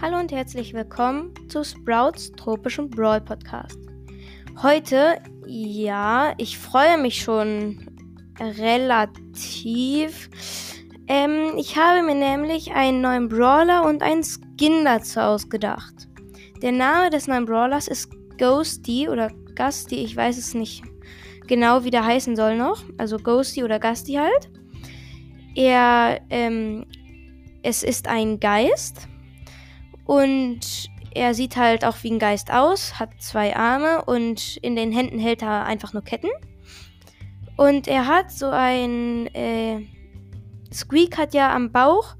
Hallo 0.00 0.16
und 0.20 0.30
herzlich 0.30 0.74
willkommen 0.74 1.34
zu 1.48 1.64
Sprouts 1.64 2.30
tropischem 2.30 2.88
Brawl 2.88 3.20
Podcast. 3.20 3.80
Heute, 4.62 5.18
ja, 5.44 6.34
ich 6.38 6.56
freue 6.56 6.96
mich 6.98 7.20
schon 7.20 7.84
relativ. 8.38 10.30
Ähm, 11.08 11.54
ich 11.56 11.76
habe 11.76 12.06
mir 12.06 12.14
nämlich 12.14 12.70
einen 12.70 13.00
neuen 13.00 13.28
Brawler 13.28 13.84
und 13.86 14.04
einen 14.04 14.22
Skin 14.22 14.84
dazu 14.84 15.18
ausgedacht. 15.18 16.06
Der 16.62 16.70
Name 16.70 17.10
des 17.10 17.26
neuen 17.26 17.44
Brawlers 17.44 17.88
ist 17.88 18.08
Ghosty 18.38 19.08
oder 19.08 19.32
Gusty, 19.56 19.96
ich 19.96 20.14
weiß 20.14 20.38
es 20.38 20.54
nicht 20.54 20.84
genau, 21.48 21.82
wie 21.82 21.90
der 21.90 22.06
heißen 22.06 22.36
soll 22.36 22.56
noch. 22.56 22.84
Also 22.98 23.16
Ghosty 23.16 23.64
oder 23.64 23.80
Gusty 23.80 24.12
halt. 24.12 24.48
Er, 25.56 26.20
ähm, 26.30 26.86
es 27.64 27.82
ist 27.82 28.06
ein 28.06 28.38
Geist 28.38 29.08
und 30.08 30.88
er 31.14 31.34
sieht 31.34 31.58
halt 31.58 31.84
auch 31.84 32.02
wie 32.02 32.10
ein 32.10 32.18
Geist 32.18 32.50
aus, 32.50 32.98
hat 32.98 33.10
zwei 33.20 33.54
Arme 33.54 34.02
und 34.06 34.56
in 34.62 34.74
den 34.74 34.90
Händen 34.90 35.18
hält 35.18 35.42
er 35.42 35.66
einfach 35.66 35.92
nur 35.92 36.02
Ketten. 36.02 36.30
Und 37.58 37.86
er 37.86 38.06
hat 38.06 38.32
so 38.32 38.48
ein. 38.48 39.26
Äh, 39.34 39.86
Squeak 40.72 41.18
hat 41.18 41.34
ja 41.34 41.54
am 41.54 41.72
Bauch 41.72 42.16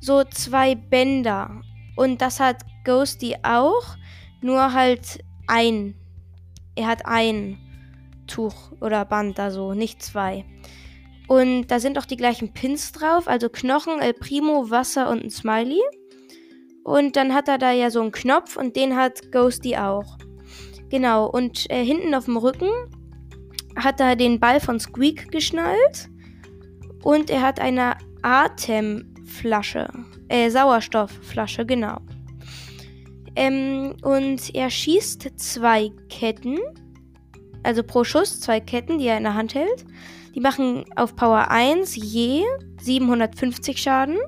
so 0.00 0.24
zwei 0.24 0.76
Bänder. 0.76 1.60
Und 1.94 2.22
das 2.22 2.40
hat 2.40 2.62
Ghosty 2.84 3.36
auch, 3.42 3.96
nur 4.40 4.72
halt 4.72 5.22
ein. 5.46 5.94
Er 6.74 6.86
hat 6.86 7.04
ein 7.04 7.58
Tuch 8.26 8.72
oder 8.80 9.04
Band 9.04 9.38
da 9.38 9.50
so, 9.50 9.74
nicht 9.74 10.02
zwei. 10.02 10.46
Und 11.28 11.66
da 11.66 11.80
sind 11.80 11.98
auch 11.98 12.06
die 12.06 12.16
gleichen 12.16 12.54
Pins 12.54 12.92
drauf, 12.92 13.28
also 13.28 13.50
Knochen, 13.50 14.00
El 14.00 14.14
Primo, 14.14 14.70
Wasser 14.70 15.10
und 15.10 15.22
ein 15.22 15.30
Smiley. 15.30 15.82
Und 16.86 17.16
dann 17.16 17.34
hat 17.34 17.48
er 17.48 17.58
da 17.58 17.72
ja 17.72 17.90
so 17.90 18.00
einen 18.00 18.12
Knopf 18.12 18.56
und 18.56 18.76
den 18.76 18.94
hat 18.94 19.32
Ghosty 19.32 19.76
auch. 19.76 20.18
Genau, 20.88 21.26
und 21.26 21.68
äh, 21.68 21.84
hinten 21.84 22.14
auf 22.14 22.26
dem 22.26 22.36
Rücken 22.36 22.70
hat 23.74 23.98
er 23.98 24.14
den 24.14 24.38
Ball 24.38 24.60
von 24.60 24.78
Squeak 24.78 25.32
geschnallt. 25.32 26.08
Und 27.02 27.28
er 27.28 27.42
hat 27.42 27.58
eine 27.58 27.96
Atemflasche. 28.22 29.88
Äh, 30.28 30.48
Sauerstoffflasche, 30.48 31.66
genau. 31.66 31.98
Ähm, 33.34 33.96
und 34.02 34.54
er 34.54 34.70
schießt 34.70 35.40
zwei 35.40 35.90
Ketten. 36.08 36.60
Also 37.64 37.82
pro 37.82 38.04
Schuss 38.04 38.38
zwei 38.38 38.60
Ketten, 38.60 39.00
die 39.00 39.08
er 39.08 39.16
in 39.16 39.24
der 39.24 39.34
Hand 39.34 39.56
hält. 39.56 39.84
Die 40.36 40.40
machen 40.40 40.84
auf 40.94 41.16
Power 41.16 41.50
1 41.50 41.96
je 41.96 42.44
750 42.80 43.76
Schaden. 43.76 44.18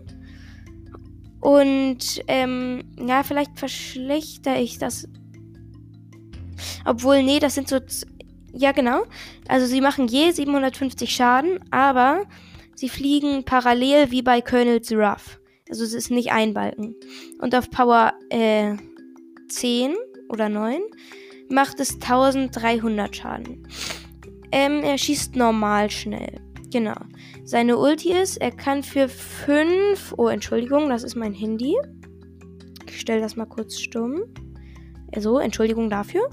Und 1.41 2.23
ähm, 2.27 2.85
ja, 2.99 3.23
vielleicht 3.23 3.59
verschlechter 3.59 4.59
ich 4.59 4.79
das. 4.79 5.09
Obwohl, 6.85 7.23
nee, 7.23 7.39
das 7.39 7.55
sind 7.55 7.69
so. 7.69 7.79
Ja, 8.53 8.73
genau. 8.73 9.05
Also 9.47 9.67
sie 9.67 9.81
machen 9.81 10.09
je 10.09 10.33
750 10.33 11.15
Schaden, 11.15 11.61
aber 11.71 12.25
sie 12.75 12.89
fliegen 12.89 13.45
parallel 13.45 14.11
wie 14.11 14.23
bei 14.23 14.41
Colonel's 14.41 14.91
Ruff. 14.91 15.39
Also 15.69 15.85
es 15.85 15.93
ist 15.93 16.11
nicht 16.11 16.33
ein 16.33 16.55
Balken. 16.55 16.95
Und 17.41 17.55
auf 17.55 17.71
Power 17.71 18.15
äh, 18.31 18.75
10 19.49 19.95
oder 20.29 20.49
9 20.49 20.81
macht 21.51 21.79
es 21.81 21.95
1300 21.95 23.15
Schaden. 23.15 23.69
Ähm, 24.51 24.83
er 24.83 24.97
schießt 24.97 25.37
normal 25.37 25.91
schnell. 25.91 26.41
Genau. 26.71 26.97
Seine 27.45 27.79
Ulti 27.79 28.13
ist, 28.13 28.37
er 28.37 28.51
kann 28.51 28.83
für 28.83 29.09
5. 29.09 30.15
Oh, 30.17 30.29
Entschuldigung, 30.29 30.89
das 30.89 31.03
ist 31.03 31.17
mein 31.17 31.33
Handy. 31.33 31.75
Ich 32.87 33.01
stelle 33.01 33.21
das 33.21 33.37
mal 33.37 33.47
kurz 33.47 33.79
stumm. 33.79 34.25
So, 35.17 35.39
Entschuldigung 35.39 35.89
dafür. 35.89 36.29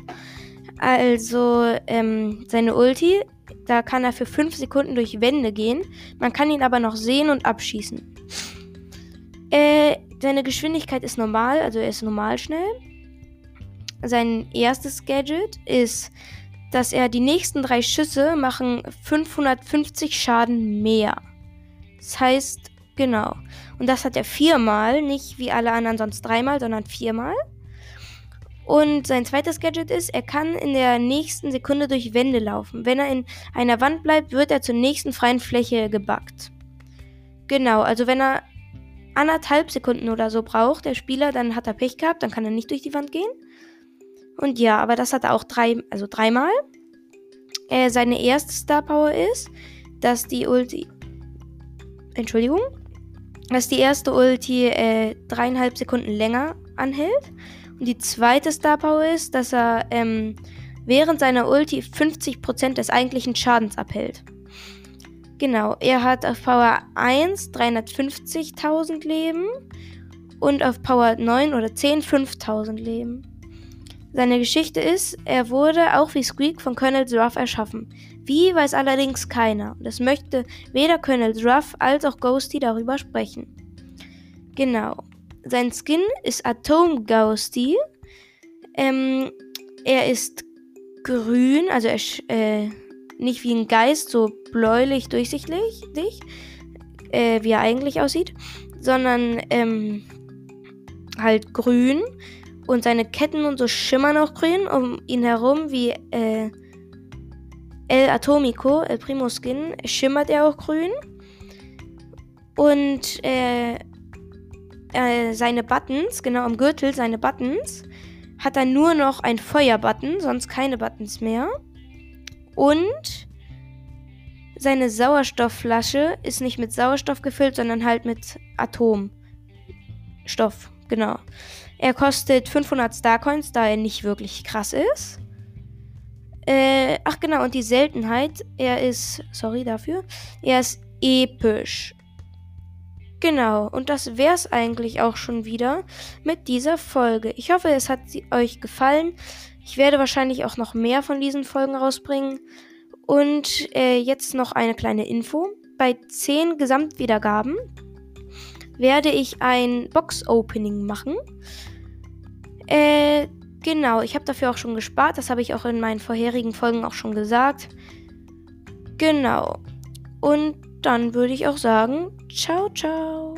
Also, 0.79 1.63
ähm, 1.88 2.45
seine 2.50 2.75
Ulti, 2.75 3.22
da 3.66 3.81
kann 3.81 4.03
er 4.03 4.12
für 4.12 4.25
5 4.25 4.56
Sekunden 4.56 4.95
durch 4.95 5.22
Wände 5.22 5.53
gehen. 5.53 5.84
Man 6.19 6.34
kann 6.34 6.51
ihn 6.51 6.63
aber 6.63 6.79
noch 6.79 6.95
sehen 6.95 7.29
und 7.29 7.45
abschießen. 7.45 8.16
Äh, 9.51 9.97
seine 10.22 10.44
Geschwindigkeit 10.44 11.03
ist 11.03 11.18
normal, 11.18 11.59
also 11.62 11.79
er 11.79 11.88
ist 11.88 12.01
normal 12.01 12.38
schnell. 12.38 12.68
Sein 14.03 14.47
erstes 14.53 15.06
Gadget 15.06 15.57
ist 15.66 16.12
dass 16.75 16.91
er 16.91 17.08
die 17.08 17.22
nächsten 17.22 17.63
drei 17.63 17.81
Schüsse 17.81 18.36
machen 18.36 18.84
550 19.03 20.22
Schaden 20.22 20.81
mehr. 20.81 21.16
Das 21.97 22.19
heißt, 22.19 22.59
genau. 22.97 23.34
Und 23.80 23.88
das 23.88 24.03
hat 24.03 24.18
er 24.18 24.25
viermal, 24.25 25.02
nicht 25.02 25.40
wie 25.40 25.53
alle 25.53 25.72
anderen 25.72 25.97
sonst 25.97 26.22
dreimal, 26.22 26.59
sondern 26.59 26.84
viermal. 26.86 27.34
Und 28.66 29.08
sein 29.08 29.25
zweites 29.25 29.62
Gadget 29.62 29.90
ist, 29.90 30.09
er 30.09 30.22
kann 30.22 30.53
in 30.53 30.74
der 30.74 31.00
nächsten 31.00 31.50
Sekunde 31.50 31.88
durch 31.88 32.13
Wände 32.13 32.40
laufen. 32.40 32.86
Wenn 32.86 33.00
er 33.00 33.07
in 33.09 33.25
einer 33.53 33.80
Wand 33.80 34.03
bleibt, 34.03 34.34
wird 34.34 34.52
er 34.52 34.62
zur 34.62 34.75
nächsten 34.75 35.13
freien 35.13 35.40
Fläche 35.40 35.90
gebackt. 35.90 36.52
Genau, 37.47 37.84
also 37.84 38.06
wenn 38.06 38.19
er 38.19 38.44
anderthalb 39.13 39.72
Sekunden 39.72 40.09
oder 40.09 40.30
so 40.30 40.44
braucht, 40.44 40.84
der 40.84 40.96
Spieler, 40.96 41.31
dann 41.31 41.56
hat 41.56 41.68
er 41.68 41.74
Pech 41.74 41.97
gehabt, 41.97 42.22
dann 42.22 42.31
kann 42.31 42.44
er 42.44 42.52
nicht 42.52 42.69
durch 42.69 42.81
die 42.81 42.94
Wand 42.94 43.13
gehen. 43.13 43.31
Und 44.38 44.59
ja, 44.59 44.78
aber 44.78 44.96
das 44.96 45.13
hat 45.13 45.23
er 45.23 45.34
auch 45.34 45.44
drei, 45.44 45.81
also 45.90 46.07
dreimal. 46.09 46.51
Äh, 47.69 47.90
seine 47.90 48.22
erste 48.22 48.53
Star 48.53 48.81
Power 48.81 49.12
ist, 49.12 49.50
dass 50.00 50.28
die 50.28 50.46
Ulti. 50.47 50.88
Entschuldigung. 52.16 52.62
Dass 53.50 53.68
die 53.68 53.79
erste 53.79 54.13
Ulti 54.13 54.68
äh, 54.68 55.16
dreieinhalb 55.28 55.78
Sekunden 55.78 56.12
länger 56.12 56.56
anhält. 56.75 57.31
Und 57.79 57.88
die 57.88 57.97
zweite 57.97 58.51
Star 58.51 58.78
Power 58.78 59.06
ist, 59.06 59.35
dass 59.35 59.53
er 59.53 59.85
ähm, 59.91 60.35
während 60.85 61.19
seiner 61.19 61.47
Ulti 61.50 61.79
50% 61.79 62.74
des 62.74 62.90
eigentlichen 62.90 63.35
Schadens 63.35 63.78
abhält. 63.78 64.24
Genau, 65.38 65.75
er 65.81 66.01
hat 66.03 66.25
auf 66.25 66.41
Power 66.44 66.84
1 66.95 67.51
350.000 67.51 69.06
Leben 69.06 69.45
und 70.40 70.63
auf 70.63 70.81
Power 70.81 71.16
9 71.18 71.53
oder 71.53 71.74
10 71.75 72.01
5000 72.01 72.79
Leben. 72.79 73.34
Seine 74.16 74.40
Geschichte 74.40 74.80
ist, 74.80 75.18
er 75.26 75.50
wurde 75.50 76.00
auch 76.00 76.16
wie 76.16 76.24
Squeak 76.24 76.62
von 76.62 76.74
Colonel 76.74 77.06
Ruff 77.20 77.36
erschaffen. 77.36 77.94
Wie 78.24 78.56
weiß 78.56 78.74
allerdings 78.74 79.28
keiner. 79.28 79.76
Und 79.78 79.86
es 79.86 80.00
möchte 80.00 80.46
weder 80.72 80.98
Colonel 81.00 81.38
Ruff 81.46 81.76
als 81.80 82.06
auch 82.06 82.18
Ghosty 82.18 82.59
darüber 82.59 82.98
sprechen. 82.98 83.46
Genau. 84.56 84.96
Sein 85.44 85.70
Skin 85.74 86.00
ist 86.24 86.46
Atom 86.46 87.06
Ghosty. 87.06 87.75
Ähm, 88.75 89.31
er 89.84 90.09
ist 90.09 90.46
grün, 91.04 91.66
also 91.70 91.90
er, 91.90 92.00
äh, 92.30 92.70
nicht 93.18 93.44
wie 93.44 93.54
ein 93.54 93.68
Geist, 93.68 94.09
so 94.09 94.30
bläulich 94.54 95.09
durchsichtig, 95.09 96.22
äh, 97.12 97.44
wie 97.44 97.52
er 97.52 97.59
eigentlich 97.59 98.00
aussieht, 98.00 98.34
sondern 98.80 99.42
ähm, 99.50 100.06
halt 101.18 101.54
grün 101.54 102.02
und 102.68 102.84
seine 102.84 103.06
Ketten 103.06 103.46
und 103.46 103.58
so 103.58 103.68
schimmern 103.68 104.18
auch 104.18 104.34
grün 104.34 104.68
um 104.68 105.00
ihn 105.08 105.24
herum 105.24 105.72
wie 105.72 105.92
äh, 106.12 106.52
El 107.88 108.09
Atomico, 108.09 108.81
El 108.81 108.98
Primo 108.98 109.30
Skin, 109.30 109.76
schimmert 109.86 110.30
er 110.30 110.48
auch 110.48 110.58
grün. 110.58 110.92
Und 112.58 113.24
äh, 113.24 113.75
äh, 114.94 115.34
seine 115.34 115.64
Buttons, 115.64 116.24
genau 116.24 116.42
am 116.42 116.58
Gürtel, 116.58 116.94
seine 116.94 117.18
Buttons, 117.18 117.84
hat 118.40 118.58
er 118.58 118.66
nur 118.66 118.94
noch 118.94 119.20
ein 119.22 119.38
Feuerbutton, 119.38 120.20
sonst 120.20 120.48
keine 120.48 120.78
Buttons 120.78 121.22
mehr. 121.22 121.50
Und 122.56 123.28
seine 124.58 124.90
Sauerstoffflasche 124.90 126.18
ist 126.24 126.42
nicht 126.42 126.57
mit 126.57 126.72
Sauerstoff 126.72 127.22
gefüllt, 127.22 127.56
sondern 127.56 127.86
halt 127.86 128.06
mit 128.06 128.39
Atomstoff. 128.57 129.12
Genau. 130.88 131.18
Er 131.78 131.94
kostet 131.94 132.50
500 132.50 132.96
Starcoins, 132.96 133.52
da 133.52 133.68
er 133.68 133.78
nicht 133.78 134.04
wirklich 134.04 134.44
krass 134.44 134.74
ist. 134.74 135.20
Äh, 136.46 137.00
ach 137.04 137.20
genau, 137.20 137.44
und 137.44 137.56
die 137.56 137.64
Seltenheit, 137.64 138.46
er 138.58 138.88
ist, 138.88 139.24
sorry 139.32 139.64
dafür, 139.64 140.04
er 140.44 140.60
ist 140.60 140.82
episch. 141.02 141.96
Genau, 143.20 143.68
und 143.68 143.90
das 143.90 144.18
wäre 144.18 144.36
es 144.36 144.52
eigentlich 144.52 145.02
auch 145.02 145.16
schon 145.16 145.46
wieder 145.46 145.84
mit 146.24 146.48
dieser 146.48 146.78
Folge. 146.78 147.32
Ich 147.32 147.52
hoffe, 147.52 147.70
es 147.70 147.90
hat 147.90 148.02
euch 148.32 148.62
gefallen. 148.62 149.16
Ich 149.64 149.78
werde 149.78 149.98
wahrscheinlich 149.98 150.46
auch 150.46 150.58
noch 150.58 150.76
mehr 150.76 151.02
von 151.02 151.20
diesen 151.20 151.44
Folgen 151.44 151.76
rausbringen. 151.76 152.40
Und 153.08 153.76
äh, 153.76 153.98
jetzt 153.98 154.36
noch 154.36 154.52
eine 154.52 154.76
kleine 154.76 155.08
Info. 155.08 155.48
Bei 155.78 155.94
10 156.08 156.58
Gesamtwiedergaben 156.58 157.56
werde 158.77 159.10
ich 159.10 159.42
ein 159.42 159.89
Box-Opening 159.92 160.86
machen. 160.86 161.16
Äh, 162.68 163.27
genau, 163.63 164.01
ich 164.01 164.16
habe 164.16 164.25
dafür 164.25 164.50
auch 164.50 164.57
schon 164.57 164.75
gespart. 164.75 165.18
Das 165.18 165.30
habe 165.30 165.42
ich 165.42 165.54
auch 165.54 165.66
in 165.66 165.80
meinen 165.80 166.00
vorherigen 166.00 166.54
Folgen 166.54 166.86
auch 166.86 166.94
schon 166.94 167.13
gesagt. 167.13 167.69
Genau. 168.98 169.57
Und 170.22 170.56
dann 170.81 171.13
würde 171.13 171.33
ich 171.33 171.48
auch 171.48 171.57
sagen, 171.57 172.12
ciao, 172.30 172.69
ciao. 172.69 173.35